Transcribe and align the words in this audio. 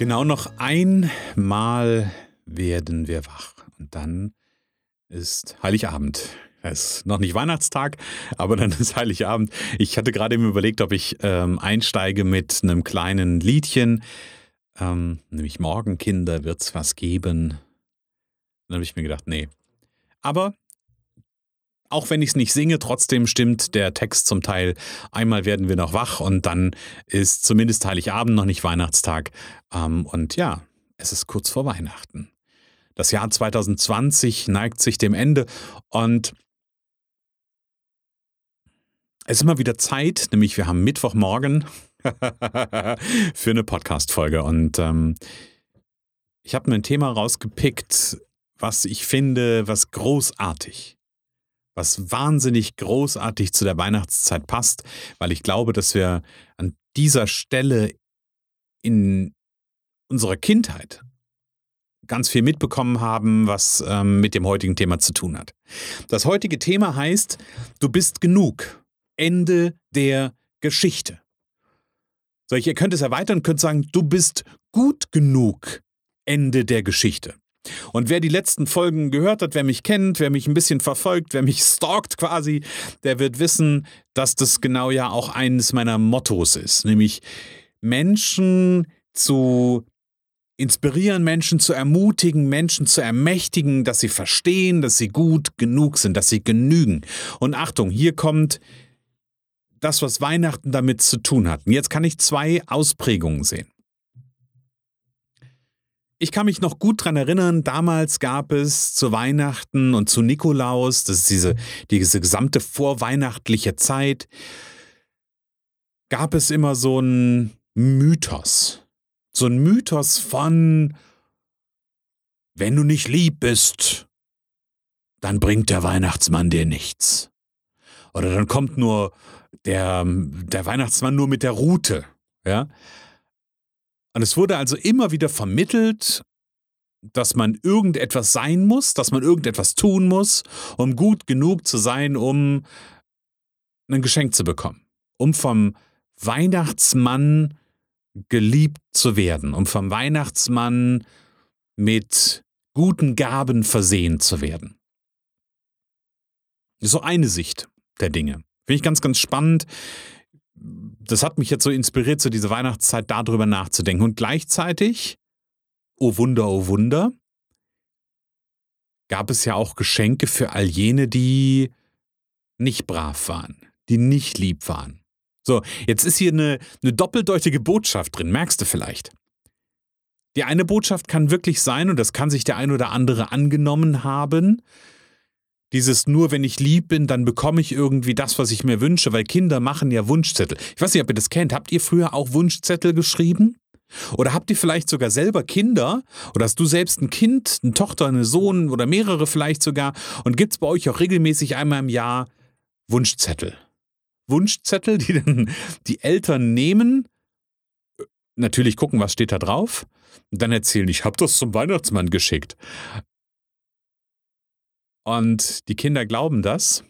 Genau 0.00 0.24
noch 0.24 0.46
einmal 0.56 2.10
werden 2.46 3.06
wir 3.06 3.26
wach 3.26 3.52
und 3.78 3.94
dann 3.94 4.32
ist 5.10 5.62
Heiligabend. 5.62 6.26
Es 6.62 6.96
ist 6.96 7.06
noch 7.06 7.18
nicht 7.18 7.34
Weihnachtstag, 7.34 7.98
aber 8.38 8.56
dann 8.56 8.72
ist 8.72 8.96
Heiligabend. 8.96 9.52
Ich 9.78 9.98
hatte 9.98 10.10
gerade 10.10 10.36
eben 10.36 10.48
überlegt, 10.48 10.80
ob 10.80 10.92
ich 10.92 11.18
ähm, 11.20 11.58
einsteige 11.58 12.24
mit 12.24 12.60
einem 12.62 12.82
kleinen 12.82 13.40
Liedchen, 13.40 14.02
ähm, 14.78 15.18
nämlich 15.28 15.60
Morgen, 15.60 15.98
Kinder, 15.98 16.44
wird's 16.44 16.74
was 16.74 16.96
geben. 16.96 17.58
Dann 18.68 18.76
habe 18.76 18.82
ich 18.82 18.96
mir 18.96 19.02
gedacht, 19.02 19.26
nee. 19.26 19.50
Aber 20.22 20.54
auch 21.90 22.08
wenn 22.08 22.22
ich 22.22 22.30
es 22.30 22.36
nicht 22.36 22.52
singe, 22.52 22.78
trotzdem 22.78 23.26
stimmt 23.26 23.74
der 23.74 23.92
Text 23.92 24.26
zum 24.26 24.42
Teil. 24.42 24.74
Einmal 25.10 25.44
werden 25.44 25.68
wir 25.68 25.76
noch 25.76 25.92
wach 25.92 26.20
und 26.20 26.46
dann 26.46 26.74
ist 27.06 27.44
zumindest 27.44 27.84
Heiligabend 27.84 28.36
noch 28.36 28.44
nicht 28.44 28.64
Weihnachtstag. 28.64 29.30
Ähm, 29.72 30.06
und 30.06 30.36
ja, 30.36 30.62
es 30.96 31.12
ist 31.12 31.26
kurz 31.26 31.50
vor 31.50 31.64
Weihnachten. 31.64 32.30
Das 32.94 33.10
Jahr 33.10 33.28
2020 33.28 34.48
neigt 34.48 34.80
sich 34.80 34.98
dem 34.98 35.14
Ende 35.14 35.46
und 35.88 36.34
es 39.26 39.38
ist 39.38 39.42
immer 39.42 39.58
wieder 39.58 39.78
Zeit, 39.78 40.28
nämlich 40.32 40.56
wir 40.56 40.66
haben 40.66 40.82
Mittwochmorgen 40.84 41.64
für 43.34 43.50
eine 43.50 43.64
Podcast-Folge 43.64 44.42
und 44.42 44.78
ähm, 44.78 45.16
ich 46.42 46.54
habe 46.54 46.70
mir 46.70 46.76
ein 46.76 46.82
Thema 46.82 47.10
rausgepickt, 47.10 48.18
was 48.58 48.84
ich 48.84 49.06
finde, 49.06 49.66
was 49.66 49.90
großartig 49.90 50.99
was 51.74 52.10
wahnsinnig 52.10 52.76
großartig 52.76 53.52
zu 53.52 53.64
der 53.64 53.76
Weihnachtszeit 53.76 54.46
passt, 54.46 54.82
weil 55.18 55.32
ich 55.32 55.42
glaube, 55.42 55.72
dass 55.72 55.94
wir 55.94 56.22
an 56.56 56.76
dieser 56.96 57.26
Stelle 57.26 57.94
in 58.82 59.34
unserer 60.08 60.36
Kindheit 60.36 61.02
ganz 62.06 62.28
viel 62.28 62.42
mitbekommen 62.42 63.00
haben, 63.00 63.46
was 63.46 63.84
ähm, 63.86 64.20
mit 64.20 64.34
dem 64.34 64.44
heutigen 64.44 64.74
Thema 64.74 64.98
zu 64.98 65.12
tun 65.12 65.38
hat. 65.38 65.52
Das 66.08 66.24
heutige 66.24 66.58
Thema 66.58 66.96
heißt, 66.96 67.38
du 67.78 67.88
bist 67.88 68.20
genug. 68.20 68.84
Ende 69.16 69.74
der 69.94 70.34
Geschichte. 70.60 71.20
So, 72.48 72.56
ihr 72.56 72.74
könnt 72.74 72.94
es 72.94 73.02
erweitern 73.02 73.42
könnt 73.42 73.60
sagen, 73.60 73.86
du 73.92 74.02
bist 74.02 74.44
gut 74.72 75.12
genug. 75.12 75.82
Ende 76.24 76.64
der 76.64 76.82
Geschichte. 76.82 77.34
Und 77.92 78.08
wer 78.08 78.20
die 78.20 78.28
letzten 78.28 78.66
Folgen 78.66 79.10
gehört 79.10 79.42
hat, 79.42 79.54
wer 79.54 79.64
mich 79.64 79.82
kennt, 79.82 80.20
wer 80.20 80.30
mich 80.30 80.46
ein 80.46 80.54
bisschen 80.54 80.80
verfolgt, 80.80 81.34
wer 81.34 81.42
mich 81.42 81.60
stalkt 81.62 82.16
quasi, 82.16 82.62
der 83.02 83.18
wird 83.18 83.38
wissen, 83.38 83.86
dass 84.14 84.34
das 84.34 84.60
genau 84.60 84.90
ja 84.90 85.10
auch 85.10 85.28
eines 85.34 85.72
meiner 85.72 85.98
Mottos 85.98 86.56
ist, 86.56 86.84
nämlich 86.84 87.20
Menschen 87.80 88.86
zu 89.12 89.84
inspirieren, 90.56 91.24
Menschen 91.24 91.58
zu 91.58 91.72
ermutigen, 91.72 92.48
Menschen 92.48 92.86
zu 92.86 93.00
ermächtigen, 93.00 93.84
dass 93.84 94.00
sie 94.00 94.08
verstehen, 94.08 94.82
dass 94.82 94.98
sie 94.98 95.08
gut 95.08 95.56
genug 95.56 95.96
sind, 95.96 96.16
dass 96.16 96.28
sie 96.28 96.44
genügen. 96.44 97.00
Und 97.40 97.54
Achtung, 97.54 97.90
hier 97.90 98.14
kommt 98.14 98.60
das, 99.80 100.02
was 100.02 100.20
Weihnachten 100.20 100.70
damit 100.70 101.00
zu 101.00 101.16
tun 101.16 101.48
hat. 101.48 101.66
Und 101.66 101.72
jetzt 101.72 101.88
kann 101.88 102.04
ich 102.04 102.18
zwei 102.18 102.62
Ausprägungen 102.66 103.42
sehen. 103.42 103.68
Ich 106.22 106.32
kann 106.32 106.44
mich 106.44 106.60
noch 106.60 106.78
gut 106.78 107.00
daran 107.00 107.16
erinnern, 107.16 107.64
damals 107.64 108.20
gab 108.20 108.52
es 108.52 108.92
zu 108.92 109.10
Weihnachten 109.10 109.94
und 109.94 110.10
zu 110.10 110.20
Nikolaus, 110.20 111.04
das 111.04 111.20
ist 111.20 111.30
diese, 111.30 111.54
diese 111.90 112.20
gesamte 112.20 112.60
vorweihnachtliche 112.60 113.74
Zeit, 113.74 114.28
gab 116.10 116.34
es 116.34 116.50
immer 116.50 116.74
so 116.74 116.98
einen 116.98 117.56
Mythos. 117.72 118.86
So 119.32 119.46
ein 119.46 119.60
Mythos 119.60 120.18
von, 120.18 120.94
wenn 122.54 122.76
du 122.76 122.84
nicht 122.84 123.08
lieb 123.08 123.40
bist, 123.40 124.06
dann 125.22 125.40
bringt 125.40 125.70
der 125.70 125.82
Weihnachtsmann 125.82 126.50
dir 126.50 126.66
nichts. 126.66 127.30
Oder 128.12 128.34
dann 128.34 128.46
kommt 128.46 128.76
nur 128.76 129.14
der, 129.64 130.04
der 130.04 130.66
Weihnachtsmann 130.66 131.14
nur 131.14 131.28
mit 131.28 131.42
der 131.42 131.52
Rute. 131.52 132.04
Ja? 132.46 132.68
Und 134.14 134.22
es 134.22 134.36
wurde 134.36 134.56
also 134.56 134.76
immer 134.76 135.10
wieder 135.10 135.28
vermittelt, 135.28 136.22
dass 137.02 137.34
man 137.34 137.58
irgendetwas 137.62 138.32
sein 138.32 138.66
muss, 138.66 138.94
dass 138.94 139.10
man 139.10 139.22
irgendetwas 139.22 139.74
tun 139.74 140.08
muss, 140.08 140.42
um 140.76 140.96
gut 140.96 141.26
genug 141.26 141.66
zu 141.66 141.78
sein, 141.78 142.16
um 142.16 142.64
ein 143.90 144.02
Geschenk 144.02 144.34
zu 144.34 144.44
bekommen, 144.44 144.84
um 145.18 145.32
vom 145.32 145.76
Weihnachtsmann 146.20 147.54
geliebt 148.28 148.78
zu 148.92 149.16
werden, 149.16 149.54
um 149.54 149.66
vom 149.66 149.90
Weihnachtsmann 149.90 151.04
mit 151.76 152.42
guten 152.74 153.16
Gaben 153.16 153.64
versehen 153.64 154.20
zu 154.20 154.40
werden. 154.40 154.78
So 156.80 157.00
eine 157.00 157.28
Sicht 157.28 157.68
der 158.00 158.10
Dinge. 158.10 158.34
Finde 158.66 158.76
ich 158.76 158.82
ganz, 158.82 159.00
ganz 159.00 159.18
spannend 159.18 159.66
das 161.10 161.22
hat 161.22 161.38
mich 161.38 161.50
jetzt 161.50 161.64
so 161.64 161.70
inspiriert, 161.70 162.20
so 162.20 162.30
diese 162.30 162.50
Weihnachtszeit 162.50 163.10
darüber 163.10 163.46
nachzudenken. 163.46 164.02
Und 164.02 164.16
gleichzeitig, 164.16 165.18
oh 165.96 166.16
Wunder, 166.16 166.48
oh 166.48 166.66
Wunder, 166.66 167.12
gab 169.08 169.30
es 169.30 169.44
ja 169.44 169.54
auch 169.54 169.74
Geschenke 169.74 170.26
für 170.26 170.52
all 170.52 170.66
jene, 170.66 171.08
die 171.08 171.70
nicht 172.58 172.86
brav 172.86 173.28
waren, 173.28 173.56
die 173.88 173.98
nicht 173.98 174.38
lieb 174.38 174.68
waren. 174.68 175.00
So, 175.42 175.62
jetzt 175.86 176.04
ist 176.04 176.18
hier 176.18 176.32
eine, 176.32 176.58
eine 176.82 176.92
doppeldeutige 176.92 177.60
Botschaft 177.60 178.18
drin, 178.18 178.30
merkst 178.30 178.60
du 178.60 178.64
vielleicht. 178.64 179.10
Die 180.36 180.44
eine 180.44 180.64
Botschaft 180.64 181.08
kann 181.08 181.30
wirklich 181.30 181.60
sein, 181.60 181.90
und 181.90 181.98
das 181.98 182.12
kann 182.12 182.30
sich 182.30 182.44
der 182.44 182.56
ein 182.56 182.70
oder 182.70 182.90
andere 182.90 183.32
angenommen 183.32 184.04
haben, 184.04 184.62
dieses 185.72 186.06
nur, 186.06 186.30
wenn 186.30 186.44
ich 186.44 186.58
lieb 186.60 186.88
bin, 186.88 187.06
dann 187.06 187.24
bekomme 187.24 187.60
ich 187.60 187.72
irgendwie 187.72 188.14
das, 188.14 188.38
was 188.38 188.50
ich 188.50 188.64
mir 188.64 188.80
wünsche, 188.80 189.12
weil 189.12 189.24
Kinder 189.24 189.60
machen 189.60 189.90
ja 189.90 190.08
Wunschzettel. 190.08 190.58
Ich 190.74 190.80
weiß 190.80 190.94
nicht, 190.94 191.02
ob 191.02 191.10
ihr 191.10 191.14
das 191.14 191.30
kennt. 191.30 191.52
Habt 191.52 191.70
ihr 191.72 191.80
früher 191.80 192.14
auch 192.14 192.32
Wunschzettel 192.32 192.92
geschrieben? 192.92 193.56
Oder 194.16 194.32
habt 194.32 194.50
ihr 194.50 194.56
vielleicht 194.56 194.88
sogar 194.88 195.10
selber 195.10 195.42
Kinder? 195.42 196.02
Oder 196.34 196.44
hast 196.44 196.60
du 196.60 196.64
selbst 196.64 197.00
ein 197.00 197.10
Kind, 197.10 197.58
eine 197.62 197.72
Tochter, 197.72 198.06
einen 198.06 198.24
Sohn 198.24 198.70
oder 198.70 198.86
mehrere 198.86 199.26
vielleicht 199.26 199.62
sogar? 199.62 199.94
Und 200.24 200.36
gibt 200.36 200.52
es 200.52 200.58
bei 200.58 200.66
euch 200.66 200.88
auch 200.88 201.00
regelmäßig 201.00 201.56
einmal 201.56 201.80
im 201.80 201.88
Jahr 201.88 202.28
Wunschzettel? 202.88 203.56
Wunschzettel, 204.28 204.98
die 204.98 205.20
dann 205.20 205.50
die 205.86 206.02
Eltern 206.02 206.54
nehmen, 206.54 207.08
natürlich 208.36 208.76
gucken, 208.76 209.00
was 209.00 209.12
steht 209.12 209.32
da 209.32 209.38
drauf, 209.38 209.86
und 210.30 210.42
dann 210.42 210.52
erzählen, 210.52 210.88
ich 210.88 211.04
habe 211.04 211.16
das 211.16 211.36
zum 211.36 211.54
Weihnachtsmann 211.54 212.10
geschickt. 212.10 212.56
Und 215.04 215.68
die 215.68 215.76
Kinder 215.76 216.06
glauben 216.06 216.42
das. 216.42 216.84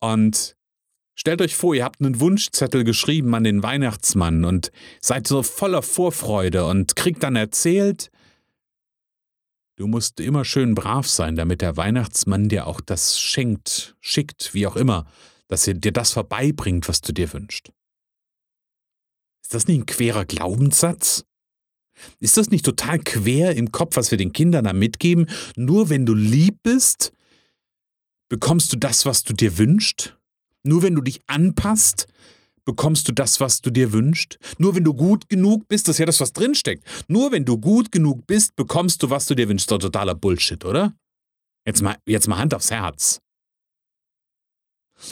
Und 0.00 0.56
stellt 1.14 1.40
euch 1.40 1.56
vor, 1.56 1.74
ihr 1.74 1.84
habt 1.84 2.00
einen 2.00 2.20
Wunschzettel 2.20 2.84
geschrieben 2.84 3.34
an 3.34 3.44
den 3.44 3.62
Weihnachtsmann 3.62 4.44
und 4.44 4.70
seid 5.00 5.26
so 5.26 5.42
voller 5.42 5.82
Vorfreude 5.82 6.66
und 6.66 6.96
kriegt 6.96 7.22
dann 7.22 7.36
erzählt, 7.36 8.10
du 9.76 9.86
musst 9.86 10.20
immer 10.20 10.44
schön 10.44 10.74
brav 10.74 11.08
sein, 11.08 11.36
damit 11.36 11.60
der 11.62 11.76
Weihnachtsmann 11.76 12.48
dir 12.48 12.66
auch 12.66 12.80
das 12.80 13.18
schenkt, 13.18 13.96
schickt, 14.00 14.52
wie 14.52 14.66
auch 14.66 14.76
immer, 14.76 15.06
dass 15.48 15.66
er 15.66 15.74
dir 15.74 15.92
das 15.92 16.12
vorbeibringt, 16.12 16.88
was 16.88 17.00
du 17.00 17.12
dir 17.12 17.32
wünschst. 17.32 17.72
Ist 19.42 19.54
das 19.54 19.68
nicht 19.68 19.78
ein 19.78 19.86
querer 19.86 20.24
Glaubenssatz? 20.24 21.24
Ist 22.20 22.36
das 22.36 22.50
nicht 22.50 22.64
total 22.64 22.98
quer 22.98 23.56
im 23.56 23.72
Kopf, 23.72 23.96
was 23.96 24.10
wir 24.10 24.18
den 24.18 24.32
Kindern 24.32 24.64
da 24.64 24.72
mitgeben? 24.72 25.26
Nur 25.56 25.88
wenn 25.88 26.06
du 26.06 26.14
lieb 26.14 26.58
bist, 26.62 27.12
bekommst 28.28 28.72
du 28.72 28.76
das, 28.76 29.06
was 29.06 29.22
du 29.22 29.32
dir 29.32 29.58
wünschst? 29.58 30.16
Nur 30.62 30.82
wenn 30.82 30.94
du 30.94 31.00
dich 31.00 31.20
anpasst, 31.26 32.06
bekommst 32.64 33.08
du 33.08 33.12
das, 33.12 33.40
was 33.40 33.60
du 33.60 33.70
dir 33.70 33.92
wünschst? 33.92 34.38
Nur 34.58 34.74
wenn 34.74 34.84
du 34.84 34.92
gut 34.92 35.28
genug 35.28 35.68
bist, 35.68 35.88
das 35.88 35.96
ist 35.96 36.00
ja 36.00 36.06
das, 36.06 36.20
was 36.20 36.32
drinsteckt. 36.32 36.84
Nur 37.08 37.32
wenn 37.32 37.44
du 37.44 37.58
gut 37.58 37.92
genug 37.92 38.26
bist, 38.26 38.56
bekommst 38.56 39.02
du, 39.02 39.10
was 39.10 39.26
du 39.26 39.34
dir 39.34 39.48
wünschst. 39.48 39.70
Das 39.70 39.76
ist 39.76 39.84
doch 39.84 39.88
totaler 39.90 40.14
Bullshit, 40.14 40.64
oder? 40.64 40.94
Jetzt 41.66 41.82
mal, 41.82 41.96
jetzt 42.06 42.28
mal 42.28 42.38
Hand 42.38 42.54
aufs 42.54 42.70
Herz. 42.70 43.20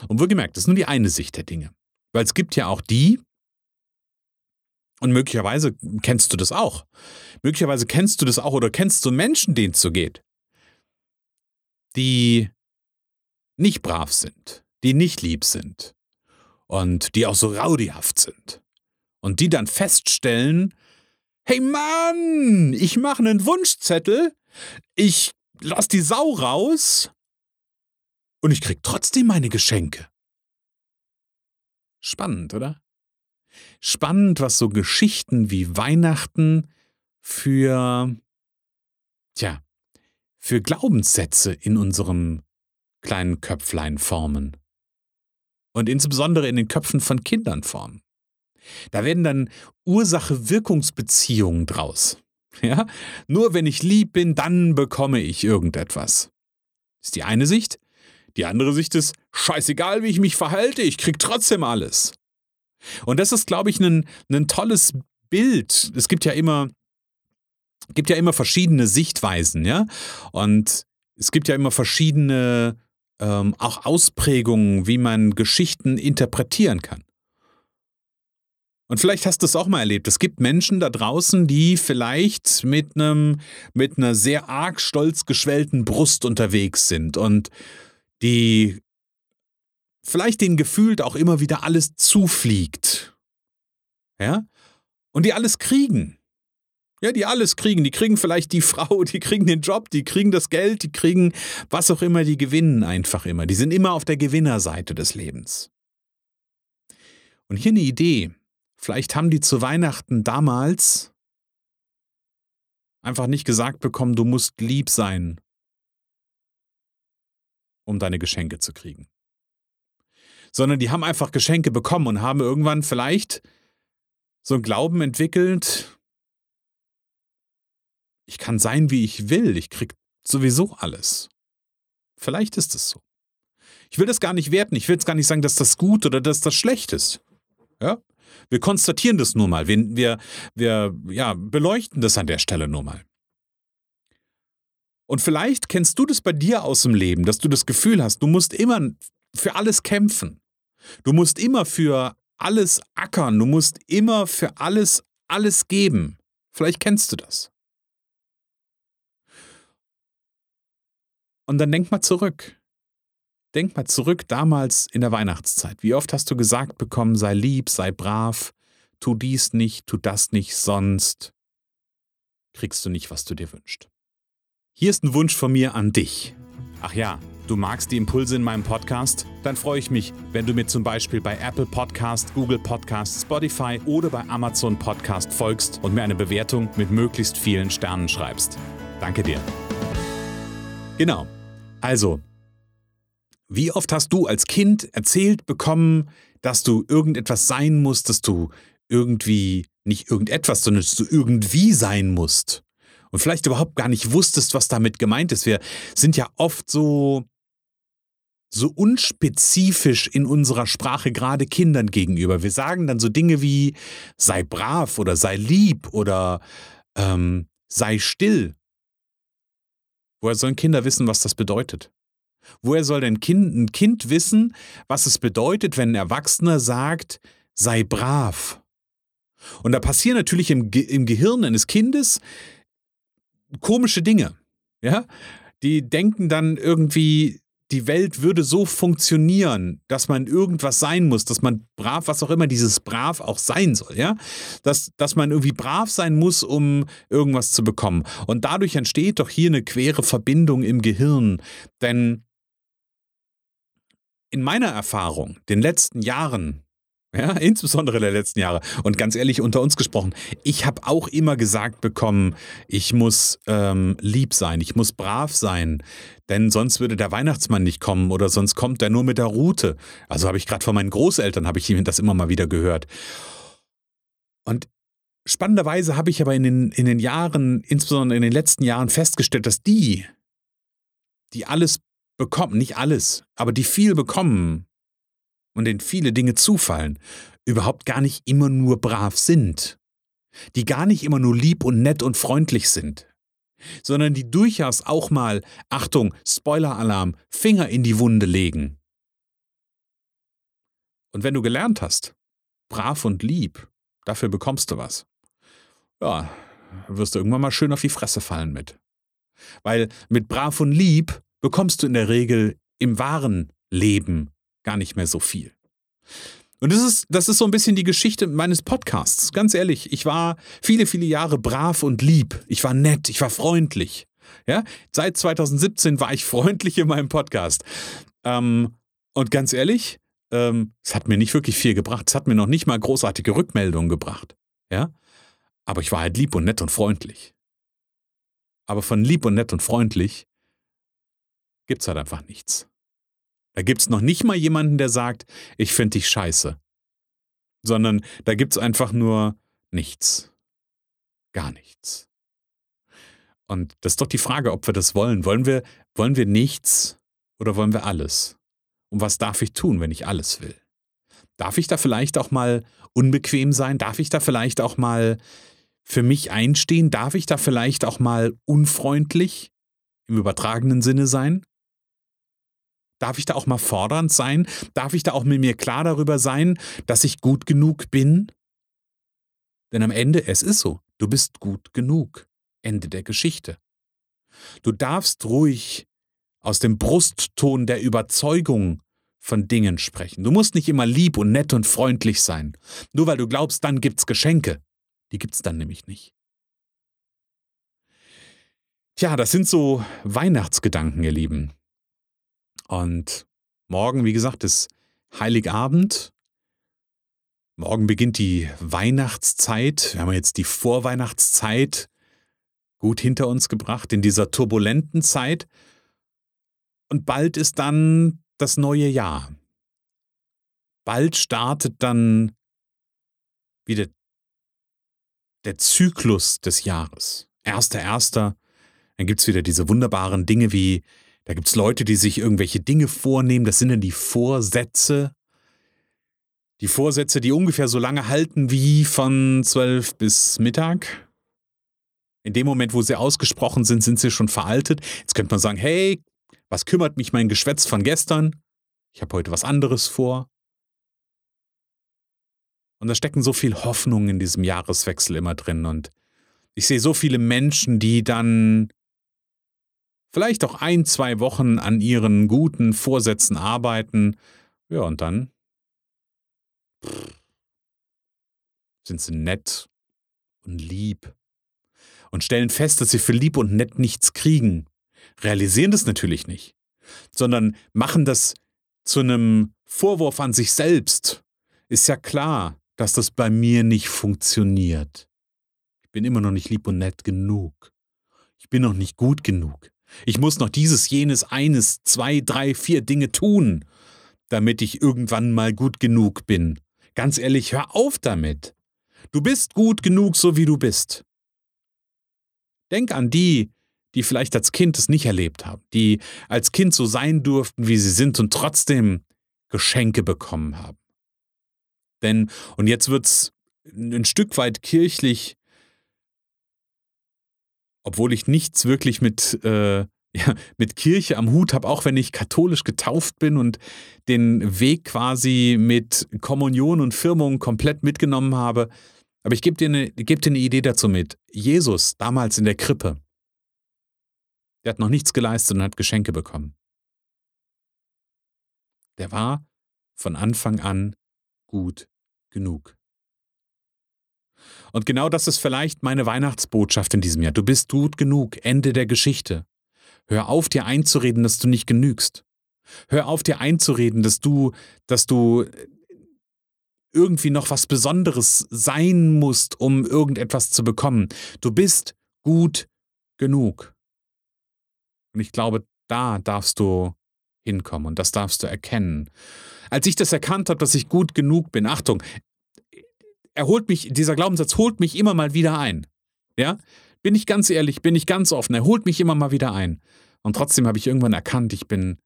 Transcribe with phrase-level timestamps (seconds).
[0.09, 1.71] Und wohlgemerkt, das ist nur die eine Sicht der Dinge.
[2.13, 3.21] Weil es gibt ja auch die,
[5.05, 6.87] Und möglicherweise kennst du das auch.
[7.43, 10.25] Möglicherweise kennst du das auch oder kennst du Menschen, denen es so geht,
[11.95, 12.51] die
[13.59, 15.95] nicht brav sind, die nicht lieb sind
[16.69, 18.63] und die auch so raudihaft sind
[19.21, 20.73] und die dann feststellen,
[21.45, 24.35] hey Mann, ich mache einen Wunschzettel,
[24.95, 27.11] ich lass die Sau raus
[28.41, 30.09] und ich krieg trotzdem meine Geschenke.
[32.01, 32.81] Spannend, oder?
[33.81, 36.69] Spannend, was so Geschichten wie Weihnachten
[37.21, 38.15] für,
[39.35, 39.63] tja,
[40.39, 42.43] für Glaubenssätze in unserem
[43.03, 44.57] kleinen Köpflein formen.
[45.73, 48.03] Und insbesondere in den Köpfen von Kindern formen.
[48.91, 49.51] Da werden dann
[49.85, 52.19] Ursache-Wirkungsbeziehungen draus.
[52.63, 52.87] Ja?
[53.27, 56.31] Nur wenn ich lieb bin, dann bekomme ich irgendetwas.
[57.03, 57.79] Ist die eine Sicht.
[58.37, 62.13] Die andere Sicht ist, scheißegal, wie ich mich verhalte, ich krieg trotzdem alles.
[63.07, 64.93] Und das ist, glaube ich, ein, ein tolles
[65.31, 65.93] Bild.
[65.95, 66.69] Es gibt ja immer,
[67.95, 69.87] gibt ja immer verschiedene Sichtweisen, ja.
[70.33, 70.87] Und
[71.17, 72.77] es gibt ja immer verschiedene
[73.21, 77.05] ähm, auch Ausprägungen, wie man Geschichten interpretieren kann.
[78.87, 80.07] Und vielleicht hast du es auch mal erlebt.
[80.09, 83.41] Es gibt Menschen da draußen, die vielleicht mit einem,
[83.73, 87.49] mit einer sehr arg stolz geschwellten Brust unterwegs sind und
[88.23, 88.81] die
[90.05, 93.17] vielleicht denen gefühlt auch immer wieder alles zufliegt.
[94.21, 94.47] Ja?
[95.13, 96.19] Und die alles kriegen.
[97.01, 97.85] Ja, die alles kriegen.
[97.85, 101.33] Die kriegen vielleicht die Frau, die kriegen den Job, die kriegen das Geld, die kriegen
[101.71, 103.47] was auch immer, die gewinnen einfach immer.
[103.47, 105.71] Die sind immer auf der Gewinnerseite des Lebens.
[107.49, 108.31] Und hier eine Idee.
[108.77, 111.13] Vielleicht haben die zu Weihnachten damals
[113.03, 115.41] einfach nicht gesagt bekommen, du musst lieb sein,
[117.87, 119.09] um deine Geschenke zu kriegen
[120.55, 123.43] sondern die haben einfach Geschenke bekommen und haben irgendwann vielleicht
[124.43, 125.99] so einen Glauben entwickelt,
[128.27, 129.95] ich kann sein, wie ich will, ich krieg
[130.27, 131.29] sowieso alles.
[132.19, 133.01] Vielleicht ist es so.
[133.91, 136.07] Ich will das gar nicht werten, ich will jetzt gar nicht sagen, dass das gut
[136.07, 137.21] oder dass das schlecht ist.
[137.83, 137.99] Ja?
[138.49, 140.19] Wir konstatieren das nur mal, wir,
[140.55, 143.05] wir, ja, beleuchten das an der Stelle nur mal.
[145.07, 148.19] Und vielleicht kennst du das bei dir aus dem Leben, dass du das Gefühl hast,
[148.21, 148.81] du musst immer
[149.37, 150.41] für alles kämpfen.
[151.03, 156.19] Du musst immer für alles ackern, du musst immer für alles alles geben.
[156.53, 157.51] Vielleicht kennst du das.
[161.47, 162.61] Und dann denk mal zurück.
[163.55, 165.83] Denk mal zurück damals in der Weihnachtszeit.
[165.83, 168.53] Wie oft hast du gesagt bekommen, sei lieb, sei brav,
[168.99, 171.33] tu dies nicht, tu das nicht, sonst
[172.53, 173.89] kriegst du nicht, was du dir wünschst.
[174.73, 176.35] Hier ist ein Wunsch von mir an dich.
[176.87, 179.27] Ach ja, Du magst die Impulse in meinem Podcast?
[179.43, 183.81] Dann freue ich mich, wenn du mir zum Beispiel bei Apple Podcast, Google Podcast, Spotify
[183.87, 188.59] oder bei Amazon Podcast folgst und mir eine Bewertung mit möglichst vielen Sternen schreibst.
[189.01, 189.41] Danke dir.
[190.99, 191.27] Genau.
[191.81, 192.21] Also,
[193.49, 196.11] wie oft hast du als Kind erzählt bekommen,
[196.43, 198.51] dass du irgendetwas sein musst, dass du
[198.89, 202.63] irgendwie nicht irgendetwas, sondern dass du irgendwie sein musst?
[203.15, 205.47] Und vielleicht überhaupt gar nicht wusstest, was damit gemeint ist.
[205.47, 205.61] Wir
[205.95, 207.23] sind ja oft so
[208.53, 212.43] so unspezifisch in unserer Sprache gerade Kindern gegenüber.
[212.43, 213.77] Wir sagen dann so Dinge wie
[214.17, 216.41] sei brav oder sei lieb oder
[216.97, 218.57] ähm, sei still.
[220.21, 221.93] Woher sollen Kinder wissen, was das bedeutet?
[222.63, 224.57] Woher soll denn kind, ein Kind wissen,
[224.89, 227.21] was es bedeutet, wenn ein Erwachsener sagt,
[227.55, 228.61] sei brav?
[229.63, 232.21] Und da passieren natürlich im, Ge im Gehirn eines Kindes
[233.61, 234.37] komische Dinge.
[234.83, 235.05] Ja?
[235.63, 241.43] Die denken dann irgendwie, die Welt würde so funktionieren, dass man irgendwas sein muss, dass
[241.43, 244.17] man brav, was auch immer dieses brav auch sein soll, ja?
[244.63, 248.05] Dass, dass man irgendwie brav sein muss, um irgendwas zu bekommen.
[248.27, 251.41] Und dadurch entsteht doch hier eine quere Verbindung im Gehirn.
[251.81, 252.25] Denn
[254.31, 256.64] in meiner Erfahrung, den letzten Jahren,
[257.17, 258.61] ja, insbesondere der letzten Jahre.
[258.83, 262.35] Und ganz ehrlich, unter uns gesprochen, ich habe auch immer gesagt bekommen,
[262.69, 265.83] ich muss ähm, lieb sein, ich muss brav sein,
[266.29, 269.77] denn sonst würde der Weihnachtsmann nicht kommen oder sonst kommt er nur mit der Route.
[270.09, 272.87] Also habe ich gerade von meinen Großeltern, habe ich das immer mal wieder gehört.
[274.47, 274.69] Und
[275.27, 279.47] spannenderweise habe ich aber in den, in den Jahren, insbesondere in den letzten Jahren festgestellt,
[279.47, 280.05] dass die,
[281.33, 281.81] die alles
[282.17, 284.67] bekommen, nicht alles, aber die viel bekommen,
[285.55, 286.99] und denen viele Dinge zufallen,
[287.47, 289.79] überhaupt gar nicht immer nur brav sind,
[290.57, 293.07] die gar nicht immer nur lieb und nett und freundlich sind,
[293.83, 298.79] sondern die durchaus auch mal, Achtung, Spoiler-Alarm, Finger in die Wunde legen.
[301.13, 302.15] Und wenn du gelernt hast,
[302.69, 303.69] brav und lieb,
[304.05, 305.07] dafür bekommst du was.
[306.03, 306.29] Ja,
[306.89, 308.79] wirst du irgendwann mal schön auf die Fresse fallen mit.
[309.63, 314.34] Weil mit brav und lieb bekommst du in der Regel im wahren Leben
[314.65, 315.53] gar nicht mehr so viel.
[316.61, 319.33] Und das ist, das ist so ein bisschen die Geschichte meines Podcasts.
[319.33, 322.43] Ganz ehrlich, ich war viele, viele Jahre brav und lieb.
[322.49, 324.07] Ich war nett, ich war freundlich.
[324.47, 327.65] Ja, seit 2017 war ich freundlich in meinem Podcast.
[328.25, 328.75] Ähm,
[329.13, 329.99] und ganz ehrlich,
[330.33, 332.07] ähm, es hat mir nicht wirklich viel gebracht.
[332.09, 334.35] Es hat mir noch nicht mal großartige Rückmeldungen gebracht.
[334.73, 334.91] Ja,
[335.67, 337.35] aber ich war halt lieb und nett und freundlich.
[338.67, 340.27] Aber von lieb und nett und freundlich
[341.67, 342.67] gibt's halt einfach nichts.
[343.55, 345.25] Da gibt's noch nicht mal jemanden, der sagt,
[345.57, 346.59] ich finde dich scheiße.
[347.63, 349.37] Sondern da gibt's einfach nur
[349.71, 350.33] nichts.
[351.33, 352.09] Gar nichts.
[353.47, 355.25] Und das ist doch die Frage, ob wir das wollen.
[355.25, 355.63] Wollen wir,
[355.95, 356.99] wollen wir nichts
[357.39, 358.37] oder wollen wir alles?
[358.91, 360.55] Und was darf ich tun, wenn ich alles will?
[361.37, 363.79] Darf ich da vielleicht auch mal unbequem sein?
[363.79, 365.19] Darf ich da vielleicht auch mal
[365.83, 366.91] für mich einstehen?
[366.91, 369.53] Darf ich da vielleicht auch mal unfreundlich
[370.09, 371.45] im übertragenen Sinne sein?
[373.05, 374.47] Darf ich da auch mal fordernd sein?
[374.73, 378.33] Darf ich da auch mit mir klar darüber sein, dass ich gut genug bin?
[379.75, 382.27] Denn am Ende, es ist so, du bist gut genug.
[382.63, 383.59] Ende der Geschichte.
[384.63, 385.87] Du darfst ruhig
[386.41, 388.81] aus dem Brustton der Überzeugung
[389.21, 390.25] von Dingen sprechen.
[390.25, 392.57] Du musst nicht immer lieb und nett und freundlich sein.
[392.95, 394.63] Nur weil du glaubst, dann gibt's Geschenke.
[395.13, 396.15] Die gibt's dann nämlich nicht.
[398.97, 401.53] Tja, das sind so Weihnachtsgedanken, ihr Lieben.
[402.69, 403.27] Und
[403.69, 404.69] morgen, wie gesagt, ist
[405.19, 406.13] Heiligabend.
[407.57, 409.95] Morgen beginnt die Weihnachtszeit.
[409.95, 411.89] Wir haben jetzt die Vorweihnachtszeit
[412.79, 415.47] gut hinter uns gebracht in dieser turbulenten Zeit.
[416.91, 419.33] Und bald ist dann das neue Jahr.
[420.85, 422.33] Bald startet dann
[423.67, 423.87] wieder
[425.45, 427.29] der Zyklus des Jahres.
[427.43, 428.37] Erster, erster.
[428.97, 430.83] Dann gibt es wieder diese wunderbaren Dinge wie
[431.25, 435.13] da gibt es Leute, die sich irgendwelche Dinge vornehmen, das sind dann die Vorsätze.
[436.61, 441.09] Die Vorsätze, die ungefähr so lange halten wie von 12 bis Mittag.
[442.23, 444.81] In dem Moment, wo sie ausgesprochen sind, sind sie schon veraltet.
[445.01, 446.03] Jetzt könnte man sagen, hey,
[446.49, 448.37] was kümmert mich mein Geschwätz von gestern?
[448.93, 450.29] Ich habe heute was anderes vor.
[452.79, 455.67] Und da stecken so viel Hoffnung in diesem Jahreswechsel immer drin.
[455.67, 455.91] Und
[456.55, 458.69] ich sehe so viele Menschen, die dann
[460.15, 464.17] vielleicht auch ein, zwei Wochen an ihren guten Vorsätzen arbeiten.
[464.69, 465.33] Ja, und dann
[468.87, 469.69] sind sie nett
[470.47, 471.13] und lieb
[472.13, 474.67] und stellen fest, dass sie für lieb und nett nichts kriegen.
[475.21, 476.55] Realisieren das natürlich nicht,
[477.11, 478.35] sondern machen das
[478.85, 481.25] zu einem Vorwurf an sich selbst.
[481.69, 485.09] Ist ja klar, dass das bei mir nicht funktioniert.
[485.83, 487.73] Ich bin immer noch nicht lieb und nett genug.
[488.39, 489.74] Ich bin noch nicht gut genug.
[490.07, 493.65] Ich muss noch dieses, jenes, eines, zwei, drei, vier Dinge tun,
[494.29, 496.59] damit ich irgendwann mal gut genug bin.
[496.95, 498.55] Ganz ehrlich, hör auf damit.
[499.13, 501.05] Du bist gut genug, so wie du bist.
[502.71, 503.51] Denk an die,
[503.95, 507.77] die vielleicht als Kind es nicht erlebt haben, die als Kind so sein durften, wie
[507.77, 509.05] sie sind und trotzdem
[509.51, 510.79] Geschenke bekommen haben.
[512.03, 513.33] Denn, und jetzt wird's
[513.73, 515.37] ein Stück weit kirchlich,
[517.85, 519.81] obwohl ich nichts wirklich mit, äh,
[520.17, 523.59] ja, mit Kirche am Hut habe, auch wenn ich katholisch getauft bin und
[524.09, 528.69] den Weg quasi mit Kommunion und Firmung komplett mitgenommen habe.
[529.23, 531.19] Aber ich gebe dir, geb dir eine Idee dazu mit.
[531.31, 533.01] Jesus, damals in der Krippe,
[534.65, 536.55] der hat noch nichts geleistet und hat Geschenke bekommen.
[538.99, 539.47] Der war
[539.95, 540.95] von Anfang an
[541.47, 541.89] gut
[542.31, 542.77] genug.
[544.73, 547.33] Und genau das ist vielleicht meine Weihnachtsbotschaft in diesem Jahr.
[547.33, 548.45] Du bist gut genug.
[548.45, 549.47] Ende der Geschichte.
[550.07, 552.25] Hör auf, dir einzureden, dass du nicht genügst.
[552.89, 554.53] Hör auf, dir einzureden, dass du,
[554.87, 555.45] dass du
[556.93, 561.09] irgendwie noch was Besonderes sein musst, um irgendetwas zu bekommen.
[561.41, 562.69] Du bist gut
[563.19, 563.75] genug.
[565.15, 566.95] Und ich glaube, da darfst du
[567.47, 569.11] hinkommen und das darfst du erkennen.
[569.71, 572.03] Als ich das erkannt habe, dass ich gut genug bin, Achtung,
[573.35, 575.87] er holt mich, dieser Glaubenssatz holt mich immer mal wieder ein.
[576.39, 576.59] Ja?
[577.03, 579.81] Bin ich ganz ehrlich, bin ich ganz offen, er holt mich immer mal wieder ein.
[580.23, 581.99] Und trotzdem habe ich irgendwann erkannt, ich bin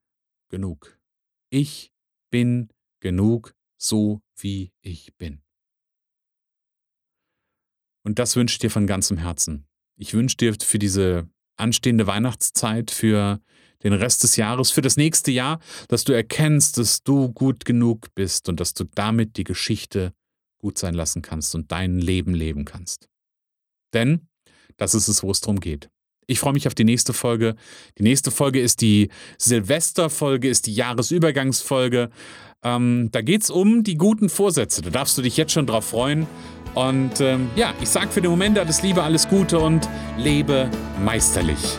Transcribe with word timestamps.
genug. 0.51 0.99
Ich 1.51 1.93
bin 2.31 2.69
genug, 3.01 3.55
so 3.77 4.23
wie 4.37 4.73
ich 4.83 5.15
bin. 5.17 5.43
Und 8.05 8.19
das 8.19 8.37
wünsche 8.37 8.55
ich 8.55 8.59
dir 8.59 8.71
von 8.71 8.87
ganzem 8.87 9.19
Herzen. 9.19 9.67
Ich 9.97 10.15
wünsche 10.15 10.37
dir 10.37 10.55
für 10.61 10.79
diese 10.79 11.29
anstehende 11.57 12.07
Weihnachtszeit, 12.07 12.91
für 12.91 13.41
den 13.83 13.93
Rest 13.93 14.23
des 14.23 14.37
Jahres, 14.37 14.71
für 14.71 14.81
das 14.81 14.97
nächste 14.97 15.31
Jahr, 15.31 15.61
dass 15.89 16.05
du 16.05 16.13
erkennst, 16.13 16.79
dass 16.79 17.03
du 17.03 17.31
gut 17.33 17.65
genug 17.65 18.15
bist 18.15 18.49
und 18.49 18.59
dass 18.61 18.75
du 18.75 18.85
damit 18.85 19.37
die 19.37 19.45
Geschichte 19.45 20.13
gut 20.59 20.79
sein 20.79 20.95
lassen 20.95 21.23
kannst 21.23 21.55
und 21.55 21.73
dein 21.73 21.99
Leben 21.99 22.35
leben 22.35 22.65
kannst. 22.65 23.09
Denn 23.95 24.29
das 24.77 24.95
ist 24.95 25.09
es, 25.09 25.23
wo 25.23 25.31
es 25.31 25.41
darum 25.41 25.61
geht. 25.61 25.91
Ich 26.27 26.41
freue 26.41 26.53
mich 26.53 26.67
auf 26.67 26.75
die 26.75 26.85
nächste 26.85 27.15
Folge. 27.15 27.57
Die 27.99 28.03
nächste 28.03 28.31
Folge 28.31 28.61
ist 28.61 28.83
die 28.83 29.09
Silvesterfolge, 29.39 30.49
ist 30.49 30.67
die 30.67 30.75
Jahresübergangsfolge. 30.75 32.11
Ähm, 32.63 33.09
da 33.13 33.23
geht 33.23 33.43
es 33.43 33.51
um 33.51 33.83
die 33.83 33.97
guten 33.97 34.29
Vorsätze. 34.29 34.83
Da 34.83 34.91
darfst 34.91 35.17
du 35.17 35.23
dich 35.23 35.37
jetzt 35.39 35.53
schon 35.53 35.67
drauf 35.67 35.87
freuen. 35.87 36.27
Und 36.75 37.21
ähm, 37.21 37.49
ja, 37.57 37.73
ich 37.81 37.89
sage 37.89 38.09
für 38.09 38.21
den 38.21 38.31
Moment 38.31 38.59
alles 38.59 38.83
Liebe, 38.83 39.03
alles 39.03 39.27
Gute 39.29 39.59
und 39.59 39.89
lebe 40.19 40.71
meisterlich. 41.03 41.79